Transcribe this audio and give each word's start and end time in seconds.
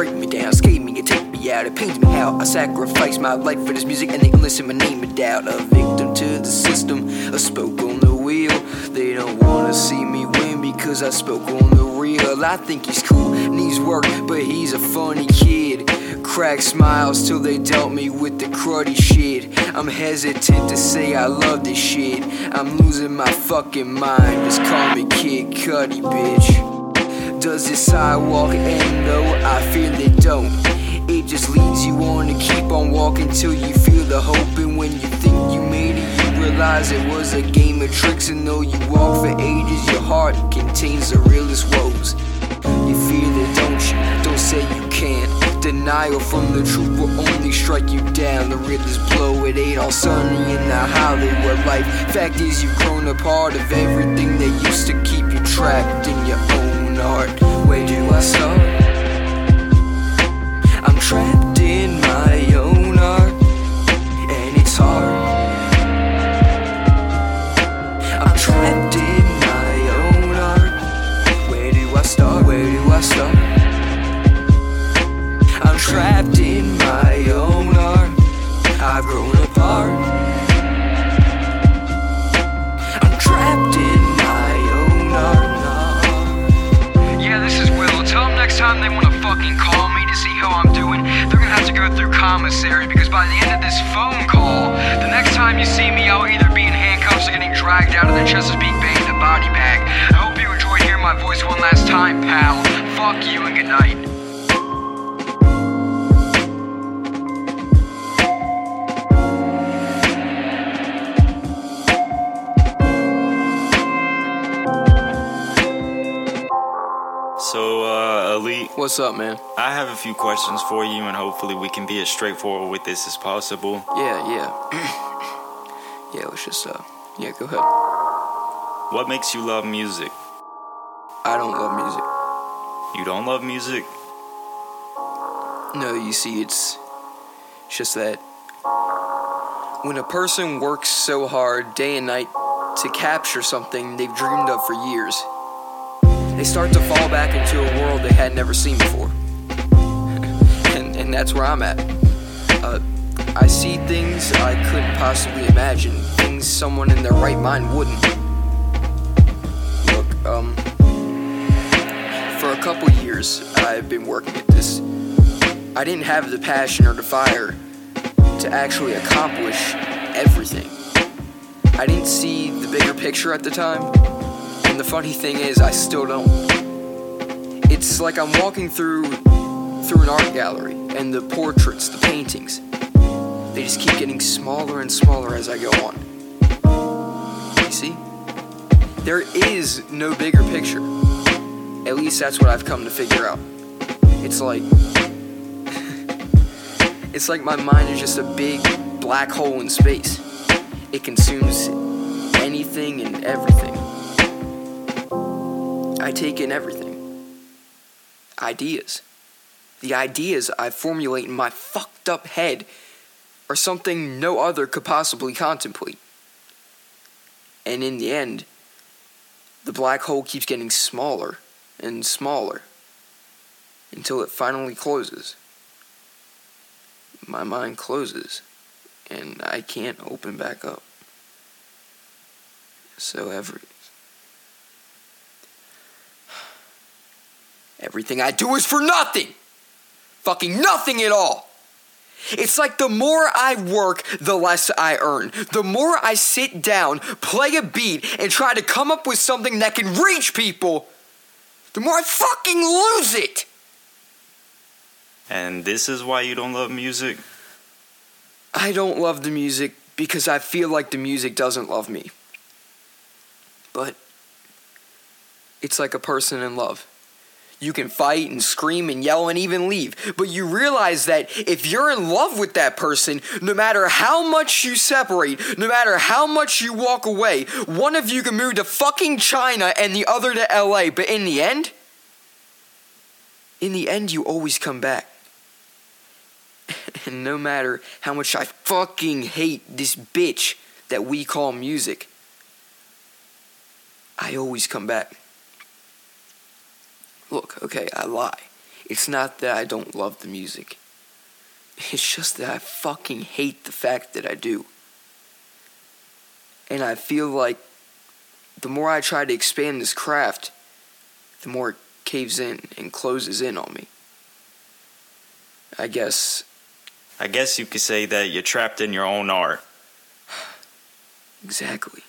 Break 0.00 0.14
me 0.14 0.26
down, 0.26 0.54
skate 0.54 0.80
me 0.80 0.98
and 0.98 1.06
take 1.06 1.28
me 1.28 1.52
out. 1.52 1.66
It 1.66 1.76
pains 1.76 1.98
me 2.00 2.06
how 2.06 2.38
I 2.38 2.44
sacrifice 2.44 3.18
my 3.18 3.34
life 3.34 3.58
for 3.66 3.74
this 3.74 3.84
music 3.84 4.08
and 4.12 4.22
they 4.22 4.30
listen 4.30 4.66
my 4.66 4.72
name 4.72 5.04
in 5.04 5.14
doubt. 5.14 5.46
A 5.46 5.58
victim 5.58 6.14
to 6.14 6.38
the 6.38 6.46
system, 6.46 7.06
a 7.34 7.38
spoke 7.38 7.78
on 7.82 8.00
the 8.00 8.14
wheel. 8.14 8.58
They 8.92 9.12
don't 9.12 9.38
wanna 9.40 9.74
see 9.74 10.02
me 10.02 10.24
win 10.24 10.62
because 10.62 11.02
I 11.02 11.10
spoke 11.10 11.46
on 11.48 11.68
the 11.76 11.84
real. 11.84 12.42
I 12.42 12.56
think 12.56 12.86
he's 12.86 13.02
cool, 13.02 13.34
needs 13.50 13.78
work, 13.78 14.06
but 14.26 14.40
he's 14.40 14.72
a 14.72 14.78
funny 14.78 15.26
kid. 15.26 15.86
Crack 16.24 16.62
smiles 16.62 17.28
till 17.28 17.38
they 17.38 17.58
dealt 17.58 17.92
me 17.92 18.08
with 18.08 18.38
the 18.38 18.46
cruddy 18.46 18.96
shit. 18.96 19.50
I'm 19.76 19.86
hesitant 19.86 20.70
to 20.70 20.78
say 20.78 21.14
I 21.14 21.26
love 21.26 21.62
this 21.62 21.76
shit. 21.76 22.24
I'm 22.54 22.78
losing 22.78 23.14
my 23.14 23.30
fucking 23.30 23.92
mind. 23.92 24.46
Just 24.46 24.62
call 24.62 24.94
me 24.94 25.04
Kid 25.10 25.50
Cudi, 25.50 26.00
bitch. 26.00 26.79
Does 27.40 27.66
this 27.66 27.86
sidewalk 27.86 28.52
end 28.52 29.06
though? 29.06 29.24
I 29.24 29.62
feel 29.72 29.94
it 29.94 30.14
don't. 30.20 30.52
It 31.08 31.24
just 31.26 31.48
leads 31.48 31.86
you 31.86 31.94
on 32.04 32.26
to 32.26 32.34
keep 32.34 32.64
on 32.64 32.90
walking 32.90 33.30
till 33.30 33.54
you 33.54 33.72
feel 33.72 34.04
the 34.04 34.20
hope. 34.20 34.58
And 34.58 34.76
when 34.76 34.92
you 34.92 34.98
think 34.98 35.50
you 35.50 35.62
made 35.62 35.96
it, 35.96 36.34
you 36.34 36.42
realize 36.42 36.92
it 36.92 37.02
was 37.08 37.32
a 37.32 37.40
game 37.40 37.80
of 37.80 37.90
tricks. 37.94 38.28
And 38.28 38.46
though 38.46 38.60
you 38.60 38.78
walk 38.90 39.24
for 39.24 39.40
ages, 39.40 39.86
your 39.90 40.02
heart 40.02 40.34
contains 40.52 41.12
the 41.12 41.18
realest 41.18 41.74
woes. 41.74 42.12
You 42.86 42.94
feel 43.08 43.32
it, 43.34 43.56
don't 43.56 43.80
you? 43.88 44.22
Don't 44.22 44.38
say 44.38 44.60
you 44.76 44.86
can't. 44.90 45.62
Denial 45.62 46.20
from 46.20 46.52
the 46.52 46.62
truth 46.62 47.00
will 47.00 47.20
only 47.26 47.52
strike 47.52 47.88
you 47.88 48.02
down. 48.12 48.50
The 48.50 48.58
realest 48.58 49.00
blow, 49.16 49.46
it 49.46 49.56
ain't 49.56 49.78
all 49.78 49.90
sunny 49.90 50.36
in 50.36 50.68
the 50.68 50.76
Hollywood 50.76 51.64
life. 51.64 51.86
Fact 52.12 52.38
is, 52.38 52.62
you've 52.62 52.76
grown 52.76 53.08
a 53.08 53.14
part 53.14 53.54
of 53.54 53.72
everything 53.72 54.36
that 54.36 54.68
used 54.68 54.86
to 54.88 55.02
keep 55.04 55.24
you 55.32 55.40
trapped 55.46 56.06
in 56.06 56.26
your 56.26 56.38
own 56.52 56.89
art. 57.00 57.30
Where 57.66 57.86
do 57.86 57.94
go 91.80 91.96
through 91.96 92.12
commissary 92.12 92.86
because 92.86 93.08
by 93.08 93.26
the 93.26 93.46
end 93.46 93.54
of 93.54 93.60
this 93.62 93.80
phone 93.94 94.28
call, 94.28 94.70
the 95.00 95.08
next 95.08 95.34
time 95.34 95.58
you 95.58 95.64
see 95.64 95.90
me, 95.90 96.10
I'll 96.10 96.26
either 96.26 96.52
be 96.54 96.66
in 96.66 96.74
handcuffs 96.74 97.26
or 97.26 97.30
getting 97.30 97.54
dragged 97.54 97.94
out 97.94 98.06
of 98.06 98.14
the 98.14 98.24
Chesapeake 98.24 98.78
Bay 98.82 98.92
in 98.92 99.08
a 99.08 99.18
body 99.18 99.48
bag. 99.48 99.80
I 100.12 100.16
hope 100.16 100.38
you 100.38 100.52
enjoyed 100.52 100.82
hearing 100.82 101.02
my 101.02 101.18
voice 101.18 101.42
one 101.42 101.58
last 101.58 101.88
time, 101.88 102.20
pal. 102.20 102.62
Fuck 102.96 103.24
you 103.32 103.46
and 103.46 103.56
good 103.56 103.66
night. 103.66 104.09
Elite, 118.40 118.70
What's 118.74 118.98
up, 118.98 119.18
man? 119.18 119.38
I 119.58 119.74
have 119.74 119.90
a 119.90 119.94
few 119.94 120.14
questions 120.14 120.62
for 120.62 120.82
you, 120.82 121.02
and 121.02 121.14
hopefully 121.14 121.54
we 121.54 121.68
can 121.68 121.86
be 121.86 122.00
as 122.00 122.08
straightforward 122.08 122.70
with 122.70 122.84
this 122.84 123.06
as 123.06 123.18
possible. 123.18 123.84
Yeah, 123.94 124.32
yeah. 124.32 124.48
yeah, 126.14 126.24
let's 126.24 126.46
just, 126.46 126.66
uh, 126.66 126.80
yeah, 127.18 127.32
go 127.38 127.44
ahead. 127.44 127.60
What 128.96 129.10
makes 129.10 129.34
you 129.34 129.46
love 129.46 129.66
music? 129.66 130.10
I 131.26 131.36
don't 131.36 131.52
love 131.52 131.76
music. 131.76 132.02
You 132.96 133.04
don't 133.04 133.26
love 133.26 133.44
music? 133.44 133.84
No, 135.78 135.92
you 136.02 136.14
see, 136.14 136.40
it's 136.40 136.78
it's 137.66 137.76
just 137.76 137.94
that 137.96 138.16
when 139.84 139.98
a 139.98 140.02
person 140.02 140.60
works 140.60 140.88
so 140.88 141.28
hard 141.28 141.74
day 141.74 141.98
and 141.98 142.06
night 142.06 142.28
to 142.80 142.90
capture 142.94 143.42
something 143.42 143.98
they've 143.98 144.16
dreamed 144.16 144.48
of 144.48 144.64
for 144.66 144.72
years, 144.72 145.14
they 146.40 146.44
start 146.44 146.72
to 146.72 146.80
fall 146.80 147.06
back 147.10 147.34
into 147.34 147.60
a 147.60 147.82
world 147.82 148.00
they 148.00 148.14
had 148.14 148.34
never 148.34 148.54
seen 148.54 148.78
before. 148.78 149.10
and, 150.74 150.96
and 150.96 151.12
that's 151.12 151.34
where 151.34 151.44
I'm 151.44 151.60
at. 151.60 151.78
Uh, 152.64 152.80
I 153.36 153.46
see 153.46 153.76
things 153.86 154.32
I 154.32 154.54
couldn't 154.70 154.96
possibly 154.96 155.46
imagine, 155.48 155.92
things 156.16 156.46
someone 156.46 156.90
in 156.90 157.02
their 157.02 157.12
right 157.12 157.38
mind 157.38 157.76
wouldn't. 157.76 158.00
Look, 159.92 160.24
um, 160.24 160.56
for 162.40 162.52
a 162.52 162.60
couple 162.62 162.88
years, 163.02 163.52
I've 163.56 163.90
been 163.90 164.06
working 164.06 164.34
at 164.34 164.46
this. 164.46 164.80
I 165.76 165.84
didn't 165.84 166.04
have 166.04 166.30
the 166.30 166.38
passion 166.38 166.86
or 166.86 166.94
the 166.94 167.02
fire 167.02 167.54
to 168.38 168.48
actually 168.50 168.94
accomplish 168.94 169.74
everything. 170.16 170.70
I 171.78 171.84
didn't 171.84 172.06
see 172.06 172.48
the 172.48 172.68
bigger 172.68 172.94
picture 172.94 173.34
at 173.34 173.42
the 173.42 173.50
time, 173.50 174.19
the 174.80 174.90
funny 174.90 175.12
thing 175.12 175.36
is, 175.36 175.58
I 175.58 175.72
still 175.72 176.06
don't. 176.06 176.26
It's 177.70 178.00
like 178.00 178.18
I'm 178.18 178.32
walking 178.40 178.70
through 178.70 179.04
through 179.82 180.04
an 180.04 180.08
art 180.08 180.32
gallery, 180.32 180.72
and 180.72 181.12
the 181.12 181.20
portraits, 181.20 181.90
the 181.90 181.98
paintings, 181.98 182.62
they 183.52 183.64
just 183.64 183.78
keep 183.78 183.98
getting 183.98 184.20
smaller 184.20 184.80
and 184.80 184.90
smaller 184.90 185.34
as 185.34 185.50
I 185.50 185.58
go 185.58 185.68
on. 185.84 185.96
You 187.58 187.70
see? 187.70 187.94
There 189.02 189.20
is 189.20 189.82
no 189.90 190.14
bigger 190.14 190.42
picture. 190.44 190.80
At 191.86 191.96
least 191.96 192.18
that's 192.18 192.40
what 192.40 192.48
I've 192.48 192.64
come 192.64 192.84
to 192.84 192.90
figure 192.90 193.26
out. 193.26 193.38
It's 194.24 194.40
like 194.40 194.62
it's 197.12 197.28
like 197.28 197.42
my 197.42 197.56
mind 197.56 197.90
is 197.90 198.00
just 198.00 198.16
a 198.16 198.22
big 198.22 198.62
black 198.98 199.30
hole 199.30 199.60
in 199.60 199.68
space. 199.68 200.18
It 200.90 201.04
consumes 201.04 201.68
anything 202.38 203.02
and 203.02 203.22
everything. 203.26 203.79
I 206.00 206.12
take 206.12 206.40
in 206.40 206.50
everything. 206.50 207.36
Ideas. 208.40 209.02
The 209.80 209.94
ideas 209.94 210.50
I 210.58 210.70
formulate 210.70 211.24
in 211.24 211.32
my 211.32 211.50
fucked 211.50 212.08
up 212.08 212.26
head 212.26 212.66
are 213.48 213.56
something 213.56 214.20
no 214.20 214.40
other 214.40 214.66
could 214.66 214.84
possibly 214.84 215.34
contemplate. 215.34 215.98
And 217.66 217.82
in 217.82 217.98
the 217.98 218.12
end, 218.12 218.44
the 219.64 219.72
black 219.72 220.02
hole 220.02 220.22
keeps 220.22 220.46
getting 220.46 220.70
smaller 220.70 221.38
and 221.78 222.04
smaller 222.04 222.62
until 223.92 224.22
it 224.22 224.30
finally 224.30 224.74
closes. 224.74 225.36
My 227.26 227.44
mind 227.44 227.76
closes 227.76 228.42
and 229.10 229.40
I 229.44 229.60
can't 229.60 229.98
open 230.10 230.36
back 230.36 230.64
up. 230.64 230.82
So 232.96 233.30
every 233.30 233.62
everything 237.80 238.20
I 238.20 238.30
do 238.30 238.54
is 238.54 238.66
for 238.66 238.80
nothing. 238.80 239.28
Fucking 240.22 240.60
nothing 240.60 241.02
at 241.02 241.12
all. 241.12 241.48
It's 242.32 242.58
like 242.58 242.78
the 242.78 242.88
more 242.88 243.30
I 243.34 243.56
work, 243.60 244.04
the 244.20 244.34
less 244.34 244.70
I 244.76 244.98
earn. 245.00 245.32
The 245.52 245.62
more 245.62 245.98
I 246.02 246.14
sit 246.14 246.62
down, 246.62 246.98
play 246.98 247.56
a 247.56 247.62
beat, 247.62 248.04
and 248.20 248.30
try 248.30 248.52
to 248.54 248.62
come 248.62 248.90
up 248.90 249.06
with 249.06 249.18
something 249.18 249.60
that 249.60 249.74
can 249.74 249.94
reach 249.94 250.34
people, 250.34 250.86
the 251.72 251.80
more 251.80 251.94
I 251.94 252.02
fucking 252.02 252.58
lose 252.58 253.14
it. 253.14 253.46
And 255.30 255.64
this 255.64 255.88
is 255.88 256.04
why 256.04 256.22
you 256.22 256.34
don't 256.34 256.52
love 256.52 256.70
music? 256.70 257.16
I 258.52 258.72
don't 258.72 258.98
love 258.98 259.22
the 259.22 259.30
music 259.30 259.74
because 259.96 260.26
I 260.28 260.40
feel 260.40 260.68
like 260.68 260.90
the 260.90 260.98
music 260.98 261.36
doesn't 261.36 261.70
love 261.70 261.88
me. 261.88 262.10
But 263.72 263.94
it's 265.62 265.78
like 265.78 265.94
a 265.94 266.00
person 266.00 266.42
in 266.42 266.56
love. 266.56 266.86
You 267.60 267.74
can 267.74 267.90
fight 267.90 268.30
and 268.30 268.42
scream 268.42 268.88
and 268.88 269.04
yell 269.04 269.28
and 269.28 269.38
even 269.38 269.68
leave, 269.68 270.14
but 270.16 270.28
you 270.28 270.46
realize 270.46 271.04
that 271.04 271.28
if 271.36 271.66
you're 271.66 271.90
in 271.90 272.08
love 272.08 272.38
with 272.38 272.54
that 272.54 272.78
person, 272.78 273.20
no 273.42 273.52
matter 273.52 273.86
how 273.88 274.26
much 274.26 274.64
you 274.64 274.76
separate, 274.76 275.58
no 275.58 275.68
matter 275.68 275.98
how 275.98 276.26
much 276.26 276.62
you 276.62 276.72
walk 276.72 277.04
away, 277.04 277.44
one 277.66 277.96
of 277.96 278.08
you 278.08 278.22
can 278.22 278.34
move 278.34 278.54
to 278.54 278.64
fucking 278.64 279.18
China 279.18 279.74
and 279.78 279.94
the 279.94 280.06
other 280.06 280.32
to 280.32 280.46
LA, 280.50 280.88
but 280.88 281.10
in 281.10 281.26
the 281.26 281.42
end, 281.42 281.72
in 283.60 283.72
the 283.72 283.90
end, 283.90 284.10
you 284.10 284.24
always 284.24 284.58
come 284.58 284.80
back. 284.80 285.06
And 287.06 287.24
no 287.24 287.38
matter 287.38 287.80
how 288.02 288.12
much 288.12 288.36
I 288.36 288.44
fucking 288.44 289.22
hate 289.22 289.62
this 289.74 289.96
bitch 289.96 290.56
that 290.88 291.04
we 291.04 291.24
call 291.24 291.50
music, 291.50 292.08
I 294.18 294.36
always 294.36 294.66
come 294.66 294.86
back. 294.86 295.16
Look, 297.30 297.62
okay, 297.62 297.88
I 297.94 298.06
lie. 298.06 298.40
It's 298.86 299.08
not 299.08 299.38
that 299.38 299.56
I 299.56 299.64
don't 299.64 299.94
love 299.94 300.20
the 300.20 300.28
music. 300.28 300.78
It's 301.92 302.14
just 302.14 302.36
that 302.36 302.50
I 302.50 302.58
fucking 302.58 303.22
hate 303.22 303.64
the 303.64 303.72
fact 303.72 304.14
that 304.14 304.28
I 304.28 304.34
do. 304.34 304.66
And 306.68 306.82
I 306.82 306.94
feel 306.94 307.28
like 307.28 307.58
the 308.60 308.68
more 308.68 308.90
I 308.90 309.00
try 309.00 309.24
to 309.24 309.32
expand 309.32 309.80
this 309.80 309.94
craft, 309.94 310.52
the 311.42 311.48
more 311.48 311.70
it 311.70 311.76
caves 312.04 312.38
in 312.38 312.60
and 312.76 312.92
closes 312.92 313.40
in 313.40 313.56
on 313.56 313.72
me. 313.72 313.86
I 315.78 315.86
guess. 315.86 316.44
I 317.18 317.28
guess 317.28 317.58
you 317.58 317.66
could 317.66 317.80
say 317.80 318.06
that 318.06 318.30
you're 318.30 318.42
trapped 318.42 318.80
in 318.80 318.92
your 318.92 319.04
own 319.04 319.30
art. 319.30 319.60
Exactly. 321.42 322.02